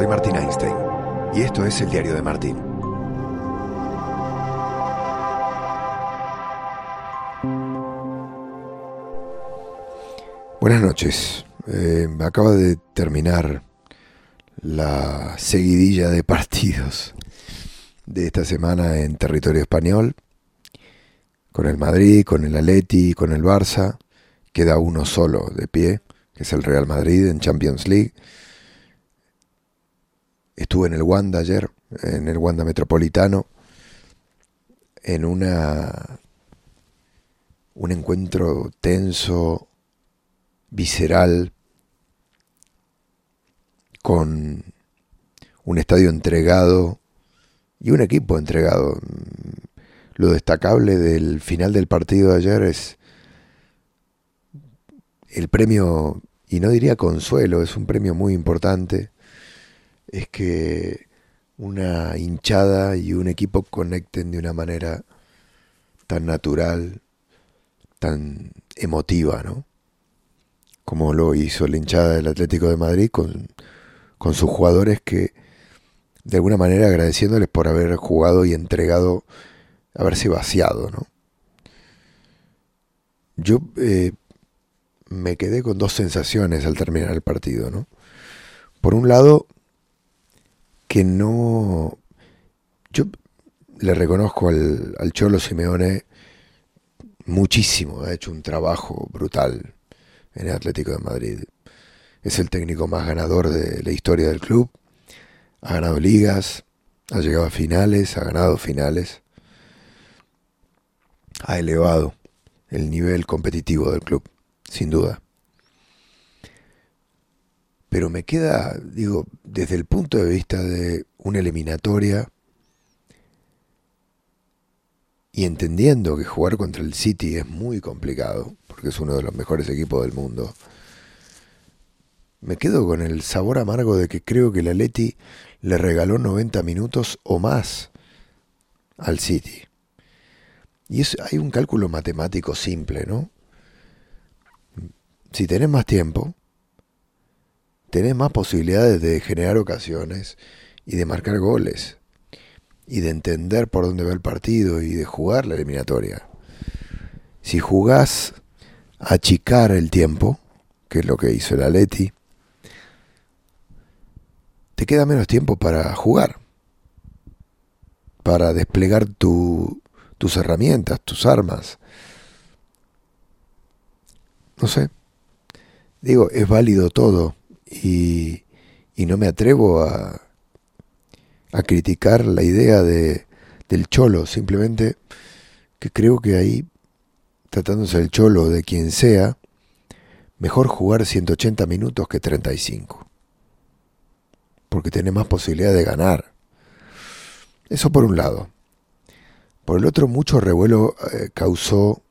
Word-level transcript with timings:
Soy 0.00 0.08
Martín 0.08 0.34
Einstein 0.34 0.74
y 1.34 1.42
esto 1.42 1.66
es 1.66 1.78
el 1.82 1.90
diario 1.90 2.14
de 2.14 2.22
Martín. 2.22 2.56
Buenas 10.58 10.80
noches. 10.80 11.44
Eh, 11.66 12.08
acaba 12.20 12.52
de 12.52 12.78
terminar 12.94 13.62
la 14.62 15.36
seguidilla 15.36 16.08
de 16.08 16.24
partidos 16.24 17.14
de 18.06 18.24
esta 18.24 18.46
semana 18.46 19.00
en 19.00 19.16
territorio 19.16 19.60
español, 19.60 20.14
con 21.52 21.66
el 21.66 21.76
Madrid, 21.76 22.24
con 22.24 22.46
el 22.46 22.56
Atleti, 22.56 23.12
con 23.12 23.32
el 23.32 23.42
Barça. 23.42 23.98
Queda 24.54 24.78
uno 24.78 25.04
solo 25.04 25.50
de 25.54 25.68
pie, 25.68 26.00
que 26.32 26.44
es 26.44 26.52
el 26.54 26.62
Real 26.62 26.86
Madrid 26.86 27.26
en 27.26 27.38
Champions 27.38 27.86
League. 27.86 28.14
Estuve 30.60 30.88
en 30.88 30.92
el 30.92 31.02
Wanda 31.02 31.38
ayer, 31.38 31.70
en 32.02 32.28
el 32.28 32.36
Wanda 32.36 32.64
Metropolitano, 32.64 33.46
en 35.02 35.24
una 35.24 36.20
un 37.72 37.92
encuentro 37.92 38.70
tenso, 38.78 39.68
visceral, 40.68 41.54
con 44.02 44.62
un 45.64 45.78
estadio 45.78 46.10
entregado 46.10 47.00
y 47.80 47.92
un 47.92 48.02
equipo 48.02 48.36
entregado. 48.36 49.00
Lo 50.16 50.28
destacable 50.28 50.98
del 50.98 51.40
final 51.40 51.72
del 51.72 51.86
partido 51.86 52.32
de 52.32 52.36
ayer 52.36 52.62
es 52.64 52.98
el 55.30 55.48
premio, 55.48 56.20
y 56.46 56.60
no 56.60 56.68
diría 56.68 56.96
consuelo, 56.96 57.62
es 57.62 57.78
un 57.78 57.86
premio 57.86 58.14
muy 58.14 58.34
importante, 58.34 59.10
es 60.12 60.28
que 60.28 61.06
una 61.56 62.16
hinchada 62.16 62.96
y 62.96 63.12
un 63.12 63.28
equipo 63.28 63.62
conecten 63.62 64.30
de 64.30 64.38
una 64.38 64.52
manera 64.52 65.04
tan 66.06 66.26
natural, 66.26 67.02
tan 67.98 68.52
emotiva, 68.76 69.42
¿no? 69.42 69.64
Como 70.84 71.12
lo 71.12 71.34
hizo 71.34 71.68
la 71.68 71.76
hinchada 71.76 72.16
del 72.16 72.26
Atlético 72.26 72.68
de 72.68 72.76
Madrid 72.76 73.10
con, 73.10 73.48
con 74.18 74.34
sus 74.34 74.50
jugadores 74.50 75.00
que, 75.00 75.32
de 76.24 76.36
alguna 76.36 76.56
manera, 76.56 76.86
agradeciéndoles 76.88 77.48
por 77.48 77.68
haber 77.68 77.94
jugado 77.96 78.44
y 78.44 78.54
entregado, 78.54 79.24
haberse 79.94 80.28
vaciado, 80.28 80.90
¿no? 80.90 81.06
Yo 83.36 83.60
eh, 83.76 84.12
me 85.08 85.36
quedé 85.36 85.62
con 85.62 85.78
dos 85.78 85.92
sensaciones 85.92 86.66
al 86.66 86.76
terminar 86.76 87.12
el 87.12 87.22
partido, 87.22 87.70
¿no? 87.70 87.86
Por 88.80 88.94
un 88.94 89.08
lado, 89.08 89.46
que 90.90 91.04
no... 91.04 91.98
Yo 92.92 93.04
le 93.78 93.94
reconozco 93.94 94.48
al, 94.48 94.96
al 94.98 95.12
Cholo 95.12 95.38
Simeone 95.38 96.04
muchísimo, 97.26 98.02
ha 98.02 98.12
hecho 98.12 98.32
un 98.32 98.42
trabajo 98.42 99.08
brutal 99.12 99.74
en 100.34 100.48
el 100.48 100.52
Atlético 100.52 100.90
de 100.90 100.98
Madrid. 100.98 101.44
Es 102.24 102.40
el 102.40 102.50
técnico 102.50 102.88
más 102.88 103.06
ganador 103.06 103.50
de 103.50 103.84
la 103.84 103.92
historia 103.92 104.26
del 104.30 104.40
club. 104.40 104.68
Ha 105.60 105.74
ganado 105.74 106.00
ligas, 106.00 106.64
ha 107.12 107.20
llegado 107.20 107.44
a 107.46 107.50
finales, 107.50 108.16
ha 108.16 108.24
ganado 108.24 108.56
finales. 108.56 109.22
Ha 111.44 111.60
elevado 111.60 112.14
el 112.68 112.90
nivel 112.90 113.26
competitivo 113.26 113.92
del 113.92 114.00
club, 114.00 114.28
sin 114.68 114.90
duda. 114.90 115.22
Pero 117.90 118.08
me 118.08 118.22
queda, 118.22 118.78
digo, 118.82 119.26
desde 119.44 119.74
el 119.74 119.84
punto 119.84 120.16
de 120.16 120.30
vista 120.30 120.62
de 120.62 121.04
una 121.18 121.40
eliminatoria, 121.40 122.30
y 125.32 125.44
entendiendo 125.44 126.16
que 126.16 126.24
jugar 126.24 126.56
contra 126.56 126.82
el 126.82 126.94
City 126.94 127.36
es 127.36 127.46
muy 127.46 127.80
complicado, 127.80 128.54
porque 128.66 128.88
es 128.88 128.98
uno 129.00 129.14
de 129.14 129.22
los 129.22 129.34
mejores 129.34 129.68
equipos 129.68 130.02
del 130.02 130.12
mundo, 130.12 130.54
me 132.40 132.56
quedo 132.56 132.86
con 132.86 133.02
el 133.02 133.22
sabor 133.22 133.58
amargo 133.58 133.96
de 133.96 134.08
que 134.08 134.22
creo 134.22 134.50
que 134.50 134.60
el 134.60 134.68
Atleti 134.68 135.16
le 135.60 135.76
regaló 135.76 136.18
90 136.18 136.62
minutos 136.62 137.18
o 137.22 137.38
más 137.38 137.90
al 138.96 139.18
City. 139.18 139.64
Y 140.88 141.02
es, 141.02 141.16
hay 141.20 141.38
un 141.38 141.50
cálculo 141.50 141.88
matemático 141.88 142.54
simple, 142.54 143.04
¿no? 143.06 143.30
Si 145.32 145.46
tenés 145.46 145.68
más 145.68 145.86
tiempo, 145.86 146.34
tenés 147.90 148.14
más 148.14 148.30
posibilidades 148.30 149.00
de 149.02 149.20
generar 149.20 149.58
ocasiones 149.58 150.38
y 150.86 150.96
de 150.96 151.06
marcar 151.06 151.38
goles 151.38 151.98
y 152.86 153.00
de 153.00 153.10
entender 153.10 153.68
por 153.68 153.84
dónde 153.84 154.04
va 154.04 154.12
el 154.12 154.20
partido 154.20 154.80
y 154.80 154.94
de 154.94 155.04
jugar 155.04 155.46
la 155.46 155.56
eliminatoria. 155.56 156.26
Si 157.42 157.58
jugás 157.58 158.34
a 158.98 159.14
achicar 159.14 159.72
el 159.72 159.90
tiempo, 159.90 160.38
que 160.88 161.00
es 161.00 161.04
lo 161.04 161.16
que 161.16 161.32
hizo 161.32 161.54
el 161.54 161.62
Atleti, 161.62 162.12
te 164.74 164.86
queda 164.86 165.06
menos 165.06 165.26
tiempo 165.26 165.56
para 165.56 165.94
jugar, 165.94 166.38
para 168.22 168.52
desplegar 168.52 169.06
tu, 169.06 169.82
tus 170.18 170.36
herramientas, 170.36 171.00
tus 171.00 171.26
armas. 171.26 171.78
No 174.60 174.68
sé, 174.68 174.90
digo, 176.00 176.30
es 176.30 176.48
válido 176.48 176.90
todo 176.90 177.34
y, 177.70 178.44
no 178.96 179.16
me 179.16 179.26
atrevo 179.26 179.82
a, 179.82 180.20
a 181.52 181.62
criticar 181.62 182.26
la 182.26 182.42
idea 182.42 182.82
de, 182.82 183.26
del 183.68 183.86
cholo, 183.86 184.26
simplemente 184.26 184.96
que 185.78 185.90
creo 185.90 186.18
que 186.18 186.36
ahí, 186.36 186.66
tratándose 187.48 187.98
del 187.98 188.10
cholo 188.10 188.50
de 188.50 188.62
quien 188.62 188.90
sea, 188.90 189.38
mejor 190.38 190.66
jugar 190.66 191.06
180 191.06 191.64
minutos 191.66 192.06
que 192.06 192.20
35. 192.20 193.06
Porque 194.68 194.90
tiene 194.90 195.10
más 195.10 195.26
posibilidad 195.26 195.72
de 195.72 195.84
ganar. 195.84 196.32
Eso 197.68 197.90
por 197.90 198.04
un 198.04 198.16
lado. 198.16 198.50
Por 199.64 199.78
el 199.78 199.86
otro, 199.86 200.08
mucho 200.08 200.40
revuelo 200.40 200.94
eh, 201.12 201.30
causó 201.32 202.02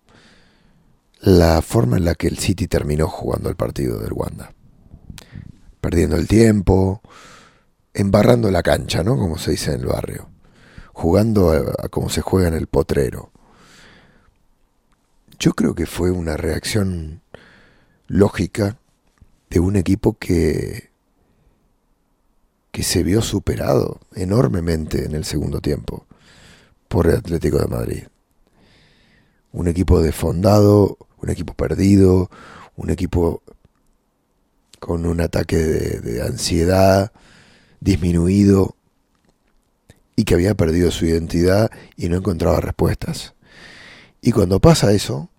la 1.21 1.61
forma 1.61 1.97
en 1.97 2.05
la 2.05 2.15
que 2.15 2.27
el 2.27 2.37
City 2.37 2.67
terminó 2.67 3.07
jugando 3.07 3.49
el 3.49 3.55
partido 3.55 3.99
del 3.99 4.13
Wanda. 4.13 4.53
Perdiendo 5.81 6.15
el 6.15 6.27
tiempo, 6.27 7.01
embarrando 7.93 8.51
la 8.51 8.63
cancha, 8.63 9.03
¿no? 9.03 9.17
Como 9.17 9.37
se 9.37 9.51
dice 9.51 9.73
en 9.73 9.81
el 9.81 9.87
barrio. 9.87 10.29
Jugando 10.93 11.51
a, 11.51 11.89
como 11.89 12.09
se 12.09 12.21
juega 12.21 12.47
en 12.47 12.53
el 12.53 12.67
potrero. 12.67 13.31
Yo 15.39 15.53
creo 15.53 15.73
que 15.73 15.85
fue 15.85 16.11
una 16.11 16.35
reacción 16.35 17.21
lógica 18.07 18.77
de 19.49 19.59
un 19.59 19.77
equipo 19.77 20.17
que, 20.17 20.89
que 22.71 22.83
se 22.83 23.03
vio 23.03 23.21
superado 23.21 24.01
enormemente 24.15 25.05
en 25.05 25.15
el 25.15 25.23
segundo 25.23 25.61
tiempo 25.61 26.05
por 26.87 27.07
el 27.07 27.17
Atlético 27.17 27.59
de 27.59 27.67
Madrid. 27.67 28.03
Un 29.51 29.67
equipo 29.67 30.01
desfondado, 30.01 30.97
un 31.21 31.29
equipo 31.29 31.53
perdido, 31.53 32.29
un 32.75 32.89
equipo 32.89 33.41
con 34.79 35.05
un 35.05 35.21
ataque 35.21 35.57
de, 35.57 36.21
ansiedad, 36.21 37.11
disminuido 37.79 38.75
y 40.15 40.23
que 40.23 40.33
había 40.33 40.55
perdido 40.55 40.91
su 40.91 41.05
identidad 41.05 41.71
y 41.95 42.09
no 42.09 42.17
encontraba 42.17 42.59
respuestas. 42.59 43.33
Y 44.21 44.31
cuando 44.31 44.59
pasa 44.59 44.91
eso, 44.91 45.29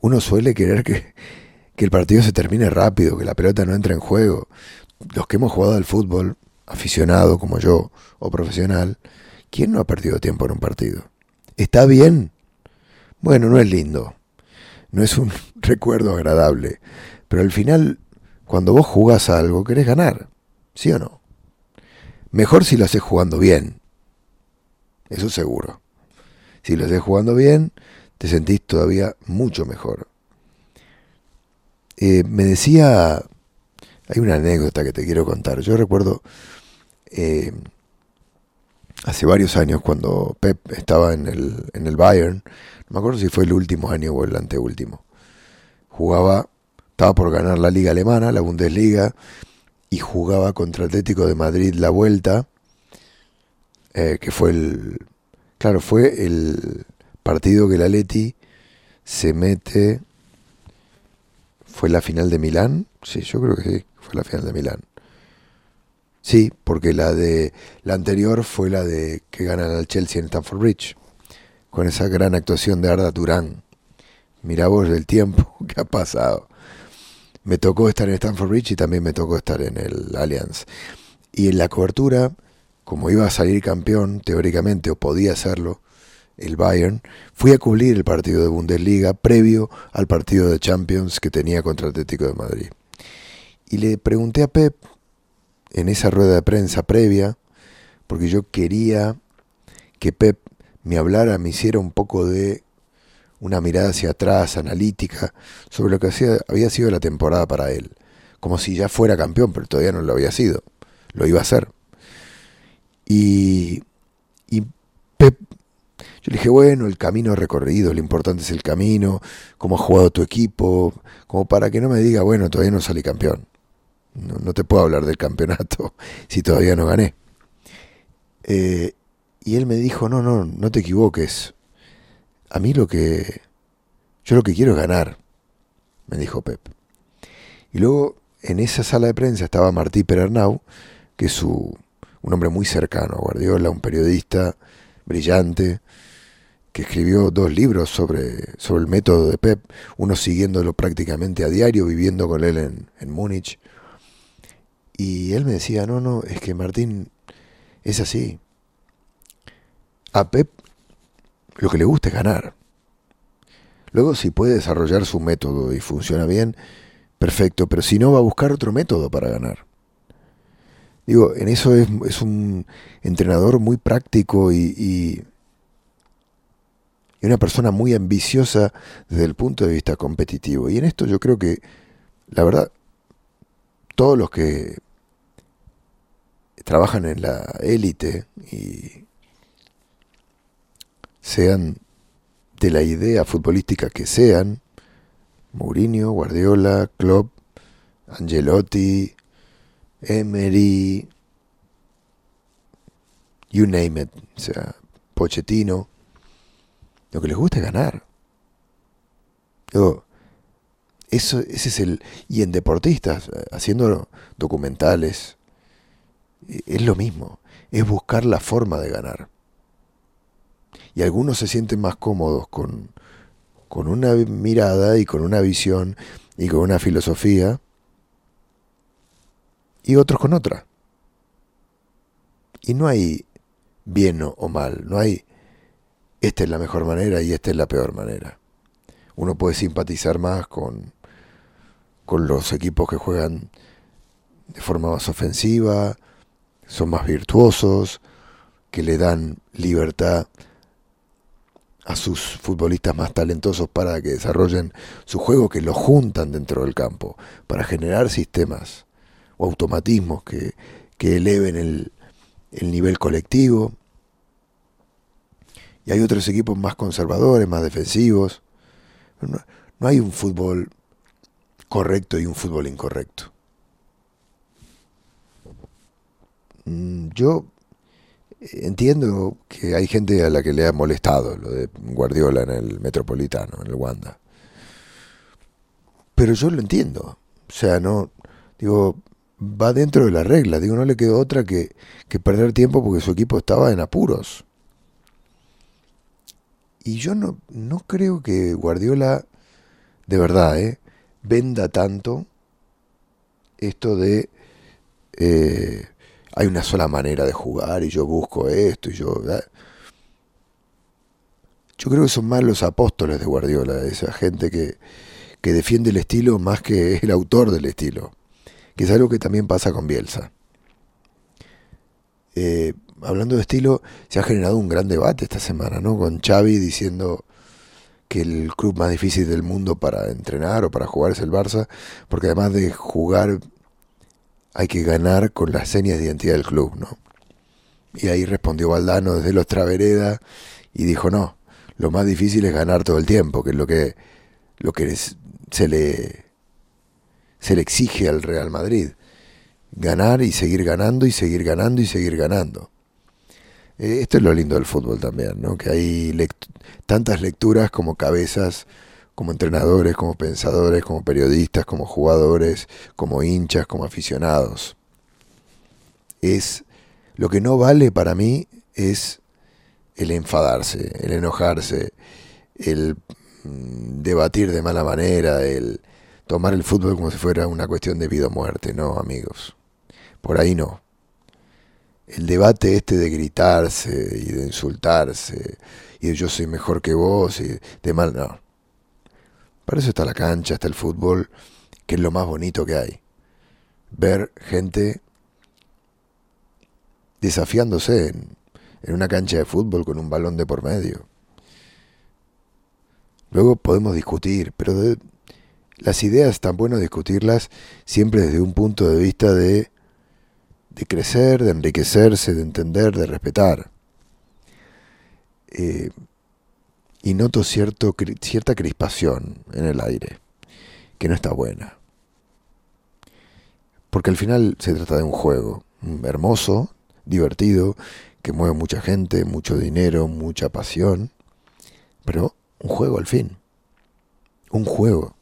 uno 0.00 0.20
suele 0.20 0.54
querer 0.54 0.82
que, 0.82 1.14
que 1.76 1.84
el 1.84 1.90
partido 1.90 2.22
se 2.22 2.32
termine 2.32 2.70
rápido, 2.70 3.18
que 3.18 3.24
la 3.24 3.34
pelota 3.34 3.64
no 3.64 3.74
entre 3.74 3.94
en 3.94 4.00
juego. 4.00 4.48
Los 5.14 5.26
que 5.26 5.36
hemos 5.36 5.52
jugado 5.52 5.74
al 5.74 5.84
fútbol, 5.84 6.36
aficionado 6.66 7.38
como 7.38 7.58
yo 7.58 7.90
o 8.18 8.30
profesional, 8.30 8.98
¿quién 9.50 9.72
no 9.72 9.80
ha 9.80 9.86
perdido 9.86 10.18
tiempo 10.20 10.46
en 10.46 10.52
un 10.52 10.58
partido? 10.58 11.04
¿Está 11.56 11.86
bien? 11.86 12.30
Bueno, 13.20 13.48
no 13.48 13.58
es 13.58 13.70
lindo, 13.70 14.14
no 14.90 15.02
es 15.02 15.16
un 15.18 15.30
recuerdo 15.56 16.14
agradable, 16.14 16.80
pero 17.28 17.42
al 17.42 17.52
final, 17.52 17.98
cuando 18.46 18.72
vos 18.72 18.86
jugás 18.86 19.28
a 19.30 19.38
algo, 19.38 19.64
querés 19.64 19.86
ganar, 19.86 20.28
¿sí 20.74 20.92
o 20.92 20.98
no? 20.98 21.20
Mejor 22.30 22.64
si 22.64 22.76
lo 22.76 22.84
haces 22.84 23.02
jugando 23.02 23.38
bien. 23.38 23.80
Eso 25.08 25.28
seguro. 25.28 25.80
Si 26.62 26.76
lo 26.76 26.86
haces 26.86 27.00
jugando 27.00 27.34
bien, 27.34 27.72
te 28.18 28.28
sentís 28.28 28.62
todavía 28.62 29.14
mucho 29.26 29.66
mejor. 29.66 30.08
Eh, 31.96 32.24
me 32.24 32.44
decía, 32.44 33.22
hay 34.08 34.20
una 34.20 34.36
anécdota 34.36 34.82
que 34.82 34.92
te 34.92 35.04
quiero 35.04 35.24
contar. 35.24 35.60
Yo 35.60 35.76
recuerdo 35.76 36.22
eh, 37.10 37.52
hace 39.04 39.26
varios 39.26 39.56
años 39.56 39.82
cuando 39.82 40.36
Pep 40.40 40.72
estaba 40.72 41.14
en 41.14 41.26
el, 41.28 41.70
en 41.74 41.86
el 41.86 41.96
Bayern, 41.96 42.42
no 42.88 42.94
me 42.94 42.98
acuerdo 42.98 43.18
si 43.18 43.28
fue 43.28 43.44
el 43.44 43.52
último 43.52 43.90
año 43.90 44.12
o 44.12 44.24
el 44.24 44.34
anteúltimo, 44.36 45.04
jugaba, 45.88 46.48
por 47.10 47.30
ganar 47.32 47.58
la 47.58 47.70
liga 47.70 47.90
alemana, 47.90 48.30
la 48.30 48.40
Bundesliga, 48.40 49.14
y 49.90 49.98
jugaba 49.98 50.52
contra 50.52 50.86
Atlético 50.86 51.26
de 51.26 51.34
Madrid 51.34 51.74
la 51.74 51.90
vuelta, 51.90 52.46
eh, 53.92 54.18
que 54.20 54.30
fue 54.30 54.50
el, 54.50 54.98
claro, 55.58 55.80
fue 55.80 56.24
el 56.24 56.86
partido 57.22 57.68
que 57.68 57.74
el 57.74 57.82
Atleti 57.82 58.34
se 59.04 59.34
mete, 59.34 60.00
fue 61.66 61.88
la 61.88 62.00
final 62.00 62.30
de 62.30 62.38
Milán, 62.38 62.86
sí, 63.02 63.20
yo 63.22 63.40
creo 63.40 63.56
que 63.56 63.62
sí, 63.62 63.84
fue 64.00 64.14
la 64.14 64.24
final 64.24 64.46
de 64.46 64.52
Milán. 64.52 64.80
Sí, 66.22 66.52
porque 66.62 66.92
la 66.92 67.12
de 67.12 67.52
la 67.82 67.94
anterior 67.94 68.44
fue 68.44 68.70
la 68.70 68.84
de 68.84 69.22
que 69.30 69.44
ganan 69.44 69.72
al 69.72 69.88
Chelsea 69.88 70.20
en 70.20 70.26
Stamford 70.26 70.60
Bridge, 70.60 70.96
con 71.68 71.88
esa 71.88 72.06
gran 72.06 72.36
actuación 72.36 72.80
de 72.80 72.90
Arda 72.90 73.10
Turán. 73.10 73.62
Mirá 74.42 74.68
vos 74.68 74.88
el 74.88 75.04
tiempo 75.04 75.56
que 75.66 75.80
ha 75.80 75.84
pasado. 75.84 76.48
Me 77.44 77.58
tocó 77.58 77.88
estar 77.88 78.08
en 78.08 78.14
Stamford 78.14 78.48
Bridge 78.48 78.72
y 78.72 78.76
también 78.76 79.02
me 79.02 79.12
tocó 79.12 79.36
estar 79.36 79.60
en 79.62 79.76
el 79.76 80.14
Allianz. 80.16 80.64
Y 81.32 81.48
en 81.48 81.58
la 81.58 81.68
cobertura, 81.68 82.32
como 82.84 83.10
iba 83.10 83.26
a 83.26 83.30
salir 83.30 83.62
campeón, 83.62 84.20
teóricamente, 84.20 84.90
o 84.90 84.96
podía 84.96 85.32
hacerlo, 85.32 85.80
el 86.36 86.56
Bayern, 86.56 87.02
fui 87.34 87.52
a 87.52 87.58
cubrir 87.58 87.96
el 87.96 88.04
partido 88.04 88.42
de 88.42 88.48
Bundesliga 88.48 89.14
previo 89.14 89.70
al 89.92 90.06
partido 90.06 90.48
de 90.48 90.58
Champions 90.58 91.20
que 91.20 91.30
tenía 91.30 91.62
contra 91.62 91.88
Atlético 91.88 92.26
de 92.26 92.34
Madrid. 92.34 92.70
Y 93.68 93.78
le 93.78 93.98
pregunté 93.98 94.42
a 94.42 94.48
Pep 94.48 94.76
en 95.72 95.88
esa 95.88 96.10
rueda 96.10 96.34
de 96.34 96.42
prensa 96.42 96.82
previa, 96.82 97.36
porque 98.06 98.28
yo 98.28 98.48
quería 98.50 99.16
que 99.98 100.12
Pep 100.12 100.38
me 100.84 100.98
hablara, 100.98 101.38
me 101.38 101.50
hiciera 101.50 101.78
un 101.78 101.90
poco 101.90 102.26
de 102.26 102.62
una 103.42 103.60
mirada 103.60 103.90
hacia 103.90 104.10
atrás, 104.10 104.56
analítica, 104.56 105.34
sobre 105.68 105.90
lo 105.90 105.98
que 105.98 106.10
había 106.48 106.70
sido 106.70 106.90
la 106.92 107.00
temporada 107.00 107.46
para 107.46 107.72
él, 107.72 107.90
como 108.38 108.56
si 108.56 108.76
ya 108.76 108.88
fuera 108.88 109.16
campeón, 109.16 109.52
pero 109.52 109.66
todavía 109.66 109.90
no 109.90 110.00
lo 110.00 110.12
había 110.12 110.30
sido, 110.30 110.62
lo 111.12 111.26
iba 111.26 111.40
a 111.40 111.44
ser. 111.44 111.68
Y, 113.04 113.82
y 114.48 114.62
Pep, 115.16 115.36
yo 115.98 116.30
le 116.30 116.34
dije, 116.34 116.50
bueno, 116.50 116.86
el 116.86 116.96
camino 116.96 117.34
recorrido, 117.34 117.92
lo 117.92 117.98
importante 117.98 118.42
es 118.42 118.50
el 118.50 118.62
camino, 118.62 119.20
cómo 119.58 119.74
ha 119.74 119.78
jugado 119.78 120.10
tu 120.10 120.22
equipo, 120.22 120.94
como 121.26 121.44
para 121.44 121.68
que 121.68 121.80
no 121.80 121.88
me 121.88 121.98
diga, 121.98 122.22
bueno, 122.22 122.48
todavía 122.48 122.70
no 122.70 122.80
salí 122.80 123.02
campeón. 123.02 123.44
No, 124.14 124.52
te 124.52 124.62
puedo 124.62 124.84
hablar 124.84 125.04
del 125.04 125.16
campeonato 125.16 125.94
si 126.28 126.42
todavía 126.42 126.76
no 126.76 126.86
gané. 126.86 127.14
Eh, 128.44 128.92
y 129.42 129.56
él 129.56 129.66
me 129.66 129.74
dijo, 129.74 130.08
no, 130.08 130.22
no, 130.22 130.44
no 130.44 130.70
te 130.70 130.78
equivoques. 130.78 131.54
A 132.52 132.58
mí 132.58 132.74
lo 132.74 132.86
que... 132.86 133.40
Yo 134.24 134.36
lo 134.36 134.42
que 134.42 134.54
quiero 134.54 134.72
es 134.72 134.78
ganar, 134.78 135.18
me 136.06 136.16
dijo 136.16 136.42
Pep. 136.42 136.60
Y 137.72 137.78
luego 137.78 138.16
en 138.42 138.60
esa 138.60 138.84
sala 138.84 139.08
de 139.08 139.14
prensa 139.14 139.46
estaba 139.46 139.72
Martí 139.72 140.04
Perernau, 140.04 140.60
que 141.16 141.26
es 141.26 141.32
su, 141.32 141.76
un 142.20 142.32
hombre 142.32 142.50
muy 142.50 142.66
cercano 142.66 143.14
a 143.14 143.20
Guardiola, 143.20 143.70
un 143.70 143.80
periodista 143.80 144.54
brillante, 145.06 145.80
que 146.72 146.82
escribió 146.82 147.30
dos 147.30 147.52
libros 147.52 147.90
sobre, 147.90 148.58
sobre 148.58 148.82
el 148.82 148.88
método 148.88 149.30
de 149.30 149.38
Pep, 149.38 149.60
uno 149.96 150.14
siguiéndolo 150.14 150.72
prácticamente 150.72 151.44
a 151.44 151.48
diario, 151.48 151.86
viviendo 151.86 152.28
con 152.28 152.44
él 152.44 152.58
en, 152.58 152.90
en 153.00 153.10
Múnich, 153.10 153.58
y 154.96 155.32
él 155.32 155.44
me 155.44 155.52
decía, 155.52 155.86
no, 155.86 156.00
no, 156.00 156.22
es 156.22 156.40
que 156.40 156.54
Martín 156.54 157.10
es 157.82 157.98
así. 157.98 158.38
A 160.12 160.30
Pep 160.30 160.48
lo 161.56 161.70
que 161.70 161.78
le 161.78 161.84
gusta 161.84 162.08
es 162.08 162.14
ganar. 162.14 162.54
Luego 163.92 164.14
si 164.14 164.30
puede 164.30 164.54
desarrollar 164.54 165.04
su 165.04 165.20
método 165.20 165.72
y 165.72 165.80
funciona 165.80 166.26
bien, 166.26 166.56
perfecto, 167.18 167.66
pero 167.66 167.82
si 167.82 167.98
no 167.98 168.12
va 168.12 168.18
a 168.18 168.22
buscar 168.22 168.52
otro 168.52 168.72
método 168.72 169.10
para 169.10 169.28
ganar. 169.28 169.66
Digo, 171.06 171.34
en 171.34 171.48
eso 171.48 171.74
es, 171.74 172.22
un 172.22 172.66
entrenador 173.02 173.58
muy 173.58 173.76
práctico 173.76 174.52
y, 174.52 174.74
y, 174.76 175.24
y, 177.20 177.26
una 177.26 177.38
persona 177.38 177.70
muy 177.70 177.92
ambiciosa 177.92 178.72
desde 179.08 179.24
el 179.24 179.34
punto 179.34 179.66
de 179.66 179.74
vista 179.74 179.96
competitivo. 179.96 180.70
Y 180.70 180.78
en 180.78 180.84
esto 180.84 181.06
yo 181.06 181.18
creo 181.18 181.38
que, 181.38 181.58
la 182.28 182.44
verdad, 182.44 182.70
todos 183.94 184.16
los 184.16 184.30
que 184.30 184.78
trabajan 186.64 187.04
en 187.04 187.22
la 187.22 187.42
élite 187.60 188.26
y 188.50 189.04
sean 191.32 191.78
de 192.60 192.70
la 192.70 192.82
idea 192.82 193.24
futbolística 193.24 193.88
que 193.88 194.06
sean, 194.06 194.60
Mourinho, 195.54 196.10
Guardiola, 196.10 196.90
Klopp, 196.98 197.32
Angelotti, 198.06 199.14
Emery, 200.02 201.08
you 203.50 203.66
name 203.66 204.02
it, 204.02 204.10
o 204.36 204.40
sea, 204.40 204.76
Pochettino, 205.14 205.88
lo 207.12 207.20
que 207.22 207.28
les 207.28 207.36
gusta 207.36 207.60
es 207.60 207.64
ganar. 207.64 208.04
eso, 211.10 211.40
ese 211.40 211.68
es 211.70 211.80
el... 211.80 212.02
Y 212.28 212.42
en 212.42 212.52
deportistas, 212.52 213.30
haciendo 213.52 214.08
documentales, 214.36 215.38
es 216.46 216.82
lo 216.82 216.94
mismo, 216.94 217.38
es 217.70 217.86
buscar 217.86 218.26
la 218.26 218.38
forma 218.38 218.78
de 218.78 218.90
ganar. 218.90 219.31
Y 220.94 221.02
algunos 221.02 221.38
se 221.38 221.46
sienten 221.46 221.80
más 221.80 221.96
cómodos 221.96 222.48
con, 222.48 222.90
con 223.68 223.88
una 223.88 224.14
mirada 224.14 224.98
y 224.98 225.04
con 225.04 225.22
una 225.22 225.40
visión 225.40 225.96
y 226.36 226.48
con 226.48 226.60
una 226.60 226.78
filosofía 226.78 227.60
y 229.82 229.96
otros 229.96 230.20
con 230.20 230.32
otra. 230.32 230.66
Y 232.60 232.74
no 232.74 232.86
hay 232.86 233.24
bien 233.84 234.20
o 234.22 234.48
mal, 234.48 234.84
no 234.86 234.98
hay 234.98 235.24
esta 236.22 236.44
es 236.44 236.50
la 236.50 236.58
mejor 236.58 236.84
manera 236.84 237.20
y 237.20 237.32
esta 237.32 237.50
es 237.50 237.56
la 237.56 237.66
peor 237.66 237.94
manera. 237.94 238.38
Uno 239.16 239.34
puede 239.34 239.56
simpatizar 239.56 240.20
más 240.20 240.46
con, 240.46 240.92
con 242.04 242.28
los 242.28 242.52
equipos 242.52 242.88
que 242.88 242.96
juegan 242.96 243.50
de 244.46 244.60
forma 244.60 244.90
más 244.90 245.08
ofensiva, 245.08 245.96
son 246.68 246.90
más 246.90 247.06
virtuosos, 247.06 248.00
que 248.70 248.84
le 248.84 248.98
dan 248.98 249.38
libertad 249.52 250.28
a 251.84 251.96
sus 251.96 252.20
futbolistas 252.20 252.94
más 252.94 253.12
talentosos 253.12 253.68
para 253.68 254.00
que 254.00 254.10
desarrollen 254.10 254.72
su 255.04 255.18
juego, 255.18 255.48
que 255.48 255.60
lo 255.60 255.74
juntan 255.74 256.32
dentro 256.32 256.64
del 256.64 256.74
campo, 256.74 257.16
para 257.46 257.64
generar 257.64 258.08
sistemas 258.08 258.86
o 259.36 259.46
automatismos 259.46 260.22
que, 260.22 260.54
eleven 260.98 261.56
el, 261.56 261.90
nivel 262.70 262.98
colectivo. 262.98 263.72
Y 265.84 265.90
hay 265.90 266.00
otros 266.00 266.28
equipos 266.28 266.56
más 266.56 266.76
conservadores, 266.76 267.48
más 267.48 267.62
defensivos. 267.62 268.42
no 269.20 269.88
hay 269.88 269.98
un 269.98 270.12
fútbol 270.12 270.70
correcto 271.68 272.18
y 272.20 272.26
un 272.26 272.36
fútbol 272.36 272.68
incorrecto. 272.68 273.32
Mm, 276.64 277.08
yo 277.14 277.46
entiendo 278.52 279.36
que 279.48 279.74
hay 279.74 279.86
gente 279.86 280.24
a 280.24 280.30
la 280.30 280.42
que 280.42 280.52
le 280.52 280.66
ha 280.66 280.72
molestado 280.72 281.36
lo 281.36 281.50
de 281.50 281.68
Guardiola 281.80 282.42
en 282.42 282.50
el 282.50 282.80
Metropolitano, 282.80 283.58
en 283.60 283.66
el 283.68 283.74
Wanda. 283.74 284.18
Pero 286.14 286.34
yo 286.34 286.50
lo 286.50 286.60
entiendo. 286.60 287.18
O 287.48 287.52
sea, 287.52 287.80
no, 287.80 288.10
digo, 288.58 288.96
va 289.40 289.72
dentro 289.72 290.04
de 290.04 290.10
la 290.10 290.24
regla. 290.24 290.60
Digo, 290.60 290.76
no 290.76 290.84
le 290.84 290.96
quedó 290.96 291.18
otra 291.18 291.44
que, 291.44 291.70
que 292.08 292.20
perder 292.20 292.52
tiempo 292.52 292.82
porque 292.84 293.00
su 293.00 293.12
equipo 293.12 293.38
estaba 293.38 293.72
en 293.72 293.80
apuros. 293.80 294.44
Y 296.84 296.96
yo 296.96 297.14
no, 297.14 297.38
no 297.48 297.78
creo 297.86 298.22
que 298.22 298.54
Guardiola, 298.54 299.24
de 300.06 300.18
verdad, 300.18 300.58
¿eh? 300.58 300.78
venda 301.22 301.68
tanto 301.68 302.26
esto 303.58 303.96
de 303.96 304.28
eh, 305.16 305.86
hay 306.34 306.46
una 306.46 306.62
sola 306.62 306.88
manera 306.88 307.24
de 307.24 307.32
jugar 307.32 307.82
y 307.82 307.88
yo 307.88 308.06
busco 308.06 308.48
esto 308.48 308.90
y 308.90 308.94
yo... 308.94 309.22
Yo 311.78 311.90
creo 311.90 312.04
que 312.04 312.08
son 312.08 312.26
más 312.26 312.44
los 312.44 312.62
apóstoles 312.62 313.18
de 313.18 313.26
Guardiola, 313.26 313.82
esa 313.84 314.12
gente 314.12 314.50
que, 314.50 314.76
que 315.40 315.52
defiende 315.52 315.90
el 315.90 315.96
estilo 315.96 316.38
más 316.38 316.62
que 316.62 316.98
el 317.02 317.10
autor 317.10 317.50
del 317.50 317.64
estilo, 317.64 318.12
que 318.76 318.84
es 318.84 318.90
algo 318.90 319.08
que 319.08 319.18
también 319.18 319.48
pasa 319.48 319.72
con 319.72 319.88
Bielsa. 319.88 320.30
Eh, 322.36 322.72
hablando 323.02 323.34
de 323.34 323.42
estilo, 323.42 323.82
se 324.08 324.20
ha 324.20 324.22
generado 324.22 324.56
un 324.56 324.68
gran 324.68 324.86
debate 324.86 325.24
esta 325.24 325.40
semana, 325.40 325.80
¿no? 325.80 325.98
Con 325.98 326.20
Xavi 326.20 326.58
diciendo 326.58 327.24
que 328.08 328.20
el 328.20 328.54
club 328.54 328.78
más 328.78 328.90
difícil 328.90 329.28
del 329.28 329.42
mundo 329.42 329.74
para 329.74 330.10
entrenar 330.10 330.64
o 330.64 330.70
para 330.70 330.86
jugar 330.86 331.12
es 331.12 331.20
el 331.20 331.30
Barça, 331.30 331.66
porque 332.08 332.26
además 332.26 332.52
de 332.52 332.70
jugar 332.70 333.40
hay 334.54 334.68
que 334.68 334.82
ganar 334.82 335.32
con 335.32 335.52
las 335.52 335.68
señas 335.68 335.98
de 335.98 336.04
identidad 336.04 336.34
del 336.34 336.44
club, 336.44 336.76
¿no? 336.76 336.98
Y 337.94 338.08
ahí 338.08 338.24
respondió 338.24 338.70
Valdano 338.70 339.14
desde 339.14 339.32
los 339.32 339.46
Travereda 339.46 340.20
y 340.72 340.84
dijo, 340.84 341.10
no, 341.10 341.36
lo 341.76 341.90
más 341.90 342.06
difícil 342.06 342.44
es 342.44 342.54
ganar 342.54 342.84
todo 342.84 342.98
el 342.98 343.06
tiempo, 343.06 343.42
que 343.42 343.50
es 343.50 343.56
lo 343.56 343.66
que, 343.66 343.94
lo 344.58 344.72
que 344.72 344.96
se, 344.96 345.68
le, 345.68 346.24
se 347.38 347.54
le 347.54 347.62
exige 347.62 348.08
al 348.08 348.22
Real 348.22 348.50
Madrid. 348.50 348.90
ganar 349.72 350.22
y 350.22 350.32
seguir 350.32 350.64
ganando 350.64 351.06
y 351.06 351.12
seguir 351.12 351.44
ganando 351.44 351.82
y 351.82 351.86
seguir 351.86 352.16
ganando. 352.16 352.70
Eh, 353.78 354.00
esto 354.02 354.18
es 354.18 354.22
lo 354.22 354.32
lindo 354.34 354.54
del 354.54 354.66
fútbol 354.66 355.00
también, 355.00 355.40
¿no? 355.40 355.56
que 355.56 355.70
hay 355.70 356.28
tantas 356.86 357.20
lecturas 357.20 357.70
como 357.70 357.96
cabezas, 357.96 358.66
como 359.22 359.30
entrenadores, 359.30 359.94
como 359.94 360.16
pensadores, 360.16 360.82
como 360.82 361.04
periodistas, 361.04 361.64
como 361.64 361.86
jugadores, 361.86 362.66
como 362.96 363.22
hinchas, 363.22 363.68
como 363.68 363.84
aficionados. 363.84 364.76
Es 366.20 366.64
lo 367.14 367.28
que 367.28 367.40
no 367.40 367.56
vale 367.56 367.92
para 367.92 368.16
mí 368.16 368.48
es 368.74 369.20
el 369.94 370.10
enfadarse, 370.10 370.90
el 371.04 371.12
enojarse, 371.12 371.92
el 372.56 372.96
mm, 373.44 374.02
debatir 374.02 374.50
de 374.50 374.60
mala 374.60 374.82
manera, 374.82 375.44
el 375.44 375.80
tomar 376.26 376.52
el 376.52 376.64
fútbol 376.64 376.96
como 376.96 377.12
si 377.12 377.16
fuera 377.16 377.46
una 377.46 377.68
cuestión 377.68 378.00
de 378.00 378.08
vida 378.08 378.26
o 378.26 378.30
muerte, 378.30 378.74
no, 378.74 378.98
amigos. 378.98 379.54
Por 380.20 380.40
ahí 380.40 380.56
no. 380.56 380.82
El 382.08 382.26
debate 382.26 382.74
este 382.74 382.96
de 382.96 383.08
gritarse 383.08 384.18
y 384.18 384.32
de 384.32 384.46
insultarse 384.46 385.58
y 386.00 386.08
de 386.08 386.14
yo 386.16 386.28
soy 386.28 386.48
mejor 386.48 386.82
que 386.82 386.94
vos 386.94 387.38
y 387.38 387.56
de 387.84 387.92
mal, 387.92 388.12
no. 388.12 388.42
Para 389.64 389.80
eso 389.80 389.90
está 389.90 390.04
la 390.04 390.14
cancha, 390.14 390.54
está 390.54 390.66
el 390.66 390.74
fútbol, 390.74 391.30
que 391.86 391.94
es 391.94 392.00
lo 392.00 392.10
más 392.10 392.26
bonito 392.26 392.66
que 392.66 392.76
hay. 392.76 393.00
Ver 393.90 394.32
gente 394.36 395.00
desafiándose 397.20 398.08
en, 398.08 398.36
una 398.92 399.08
cancha 399.08 399.38
de 399.38 399.44
fútbol 399.44 399.84
con 399.84 399.98
un 399.98 400.10
balón 400.10 400.36
de 400.36 400.44
por 400.44 400.62
medio. 400.62 401.06
Luego 403.30 403.56
podemos 403.56 403.94
discutir, 403.94 404.52
pero 404.56 404.74
las 405.78 406.02
ideas 406.02 406.30
están 406.30 406.56
bueno 406.56 406.78
discutirlas 406.78 407.48
siempre 407.84 408.22
desde 408.22 408.40
un 408.40 408.52
punto 408.52 408.88
de 408.88 409.00
vista 409.00 409.32
de, 409.32 409.70
de 410.70 410.86
crecer, 410.86 411.42
de 411.42 411.52
enriquecerse, 411.52 412.34
de 412.34 412.42
entender, 412.42 412.96
de 412.96 413.06
respetar. 413.06 413.70
Eh, 415.52 415.90
y 417.02 417.14
noto 417.14 417.42
cierta 417.44 418.54
crispación 418.54 419.38
en 419.52 419.64
el 419.64 419.80
aire, 419.80 420.18
que 420.98 421.08
no 421.08 421.14
está 421.14 421.32
buena. 421.32 421.76
Porque 423.90 424.10
al 424.10 424.16
final 424.16 424.56
se 424.58 424.74
trata 424.74 424.96
de 424.96 425.02
un 425.02 425.12
juego 425.12 425.64
hermoso, 426.04 426.70
divertido, 427.04 427.76
que 428.22 428.32
mueve 428.32 428.54
mucha 428.54 428.80
gente, 428.80 429.24
mucho 429.24 429.58
dinero, 429.58 430.06
mucha 430.06 430.48
pasión, 430.48 431.10
pero 432.04 432.34
un 432.60 432.70
juego 432.70 432.98
al 432.98 433.06
fin. 433.06 433.36
Un 434.50 434.64
juego. 434.64 435.16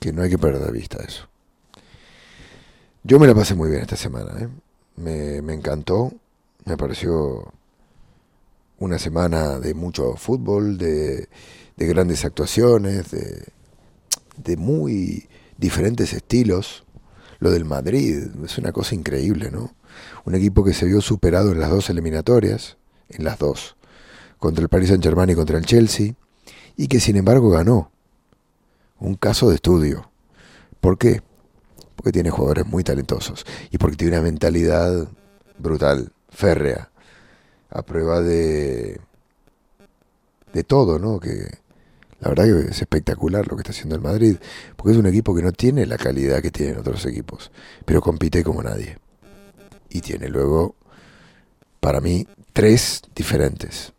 Que 0.00 0.12
no 0.12 0.22
hay 0.22 0.30
que 0.30 0.38
perder 0.38 0.62
de 0.64 0.72
vista 0.72 1.02
eso. 1.06 1.28
Yo 3.04 3.18
me 3.18 3.26
la 3.26 3.34
pasé 3.34 3.54
muy 3.54 3.70
bien 3.70 3.82
esta 3.82 3.96
semana. 3.96 4.32
¿eh? 4.40 4.48
Me, 4.96 5.42
me 5.42 5.54
encantó. 5.54 6.12
Me 6.64 6.76
pareció 6.76 7.52
una 8.82 8.98
semana 8.98 9.58
de 9.60 9.74
mucho 9.74 10.16
fútbol, 10.16 10.76
de, 10.76 11.28
de 11.76 11.86
grandes 11.86 12.24
actuaciones, 12.24 13.10
de, 13.10 13.44
de 14.36 14.56
muy 14.56 15.28
diferentes 15.56 16.12
estilos. 16.12 16.84
Lo 17.38 17.50
del 17.50 17.64
Madrid 17.64 18.24
es 18.44 18.58
una 18.58 18.72
cosa 18.72 18.94
increíble, 18.94 19.50
¿no? 19.50 19.74
Un 20.24 20.34
equipo 20.34 20.64
que 20.64 20.74
se 20.74 20.86
vio 20.86 21.00
superado 21.00 21.52
en 21.52 21.60
las 21.60 21.70
dos 21.70 21.90
eliminatorias, 21.90 22.76
en 23.08 23.24
las 23.24 23.38
dos, 23.38 23.76
contra 24.38 24.62
el 24.62 24.68
Paris 24.68 24.88
Saint 24.88 25.02
Germain 25.02 25.30
y 25.30 25.34
contra 25.34 25.58
el 25.58 25.66
Chelsea, 25.66 26.14
y 26.76 26.88
que 26.88 27.00
sin 27.00 27.16
embargo 27.16 27.50
ganó. 27.50 27.90
Un 28.98 29.14
caso 29.14 29.48
de 29.48 29.56
estudio. 29.56 30.10
¿Por 30.80 30.98
qué? 30.98 31.22
Porque 31.96 32.12
tiene 32.12 32.30
jugadores 32.30 32.66
muy 32.66 32.84
talentosos 32.84 33.44
y 33.70 33.78
porque 33.78 33.96
tiene 33.96 34.16
una 34.16 34.22
mentalidad 34.22 35.08
brutal, 35.58 36.12
férrea, 36.30 36.91
a 37.72 37.82
prueba 37.82 38.20
de 38.20 39.00
de 40.52 40.64
todo, 40.64 40.98
¿no? 40.98 41.18
Que 41.18 41.48
la 42.20 42.28
verdad 42.28 42.44
que 42.44 42.70
es 42.70 42.80
espectacular 42.80 43.48
lo 43.48 43.56
que 43.56 43.62
está 43.62 43.72
haciendo 43.72 43.96
el 43.96 44.02
Madrid, 44.02 44.36
porque 44.76 44.92
es 44.92 44.98
un 44.98 45.06
equipo 45.06 45.34
que 45.34 45.42
no 45.42 45.52
tiene 45.52 45.86
la 45.86 45.98
calidad 45.98 46.42
que 46.42 46.50
tienen 46.50 46.78
otros 46.78 47.04
equipos, 47.06 47.50
pero 47.84 48.00
compite 48.00 48.44
como 48.44 48.62
nadie 48.62 48.98
y 49.88 50.00
tiene 50.00 50.28
luego, 50.28 50.74
para 51.80 52.00
mí, 52.00 52.26
tres 52.52 53.02
diferentes. 53.14 53.92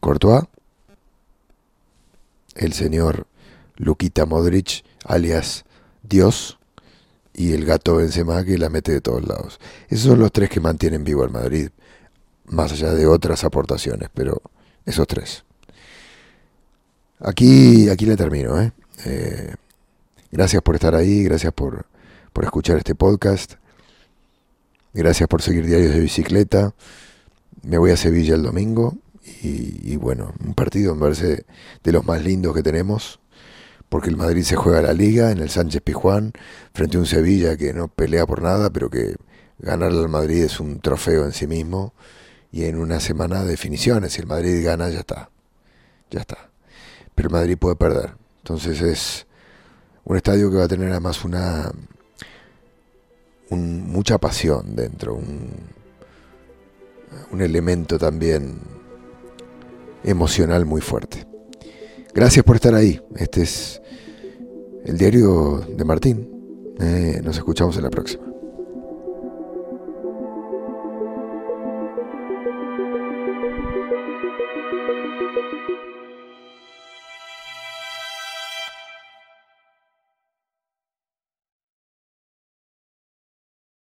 Courtois, 0.00 0.44
el 2.54 2.72
señor 2.72 3.26
Luquita 3.76 4.26
Modric, 4.26 4.84
alias 5.04 5.64
Dios, 6.02 6.58
y 7.32 7.52
el 7.52 7.64
gato 7.64 7.96
Benzema 7.96 8.44
que 8.44 8.58
la 8.58 8.68
mete 8.68 8.92
de 8.92 9.00
todos 9.00 9.26
lados. 9.26 9.60
Esos 9.88 10.06
son 10.06 10.18
los 10.18 10.32
tres 10.32 10.50
que 10.50 10.60
mantienen 10.60 11.04
vivo 11.04 11.22
al 11.22 11.30
Madrid, 11.30 11.70
más 12.50 12.72
allá 12.72 12.92
de 12.92 13.06
otras 13.06 13.44
aportaciones, 13.44 14.08
pero 14.12 14.42
esos 14.84 15.06
tres. 15.06 15.44
Aquí, 17.20 17.88
aquí 17.88 18.06
le 18.06 18.16
termino. 18.16 18.60
¿eh? 18.60 18.72
Eh, 19.04 19.54
gracias 20.30 20.62
por 20.62 20.74
estar 20.74 20.94
ahí, 20.94 21.24
gracias 21.24 21.52
por, 21.52 21.86
por 22.32 22.44
escuchar 22.44 22.78
este 22.78 22.94
podcast. 22.94 23.54
Gracias 24.92 25.28
por 25.28 25.42
seguir 25.42 25.66
Diarios 25.66 25.94
de 25.94 26.00
Bicicleta. 26.00 26.74
Me 27.62 27.78
voy 27.78 27.92
a 27.92 27.96
Sevilla 27.96 28.34
el 28.34 28.42
domingo 28.42 28.96
y, 29.42 29.96
bueno, 29.96 30.32
un 30.44 30.54
partido 30.54 30.94
me 30.94 31.02
parece 31.02 31.44
de 31.84 31.92
los 31.92 32.04
más 32.04 32.24
lindos 32.24 32.54
que 32.54 32.62
tenemos, 32.62 33.20
porque 33.88 34.08
el 34.08 34.16
Madrid 34.16 34.42
se 34.42 34.56
juega 34.56 34.82
la 34.82 34.92
liga 34.92 35.30
en 35.30 35.38
el 35.38 35.50
Sánchez 35.50 35.82
Pijuán 35.82 36.32
frente 36.74 36.96
a 36.96 37.00
un 37.00 37.06
Sevilla 37.06 37.56
que 37.56 37.72
no 37.72 37.88
pelea 37.88 38.26
por 38.26 38.42
nada, 38.42 38.70
pero 38.70 38.90
que 38.90 39.14
ganarle 39.58 40.00
al 40.00 40.08
Madrid 40.08 40.42
es 40.42 40.58
un 40.58 40.80
trofeo 40.80 41.24
en 41.24 41.32
sí 41.32 41.46
mismo 41.46 41.92
y 42.52 42.64
en 42.64 42.76
una 42.76 43.00
semana 43.00 43.42
de 43.42 43.50
definiciones, 43.50 44.12
si 44.12 44.20
el 44.20 44.26
Madrid 44.26 44.64
gana 44.64 44.88
ya 44.90 45.00
está, 45.00 45.30
ya 46.10 46.20
está. 46.20 46.50
Pero 47.14 47.28
el 47.28 47.32
Madrid 47.32 47.58
puede 47.58 47.76
perder, 47.76 48.14
entonces 48.38 48.80
es 48.80 49.26
un 50.04 50.16
estadio 50.16 50.50
que 50.50 50.56
va 50.56 50.64
a 50.64 50.68
tener 50.68 50.90
además 50.90 51.24
una 51.24 51.72
mucha 53.50 54.18
pasión 54.18 54.76
dentro, 54.76 55.14
un, 55.14 55.50
un 57.32 57.42
elemento 57.42 57.98
también 57.98 58.60
emocional 60.04 60.66
muy 60.66 60.80
fuerte. 60.80 61.26
Gracias 62.14 62.44
por 62.44 62.56
estar 62.56 62.74
ahí. 62.74 63.00
Este 63.16 63.42
es 63.42 63.80
el 64.84 64.98
diario 64.98 65.64
de 65.76 65.84
Martín. 65.84 66.74
Eh, 66.80 67.20
nos 67.22 67.36
escuchamos 67.36 67.76
en 67.76 67.82
la 67.82 67.90
próxima. 67.90 68.29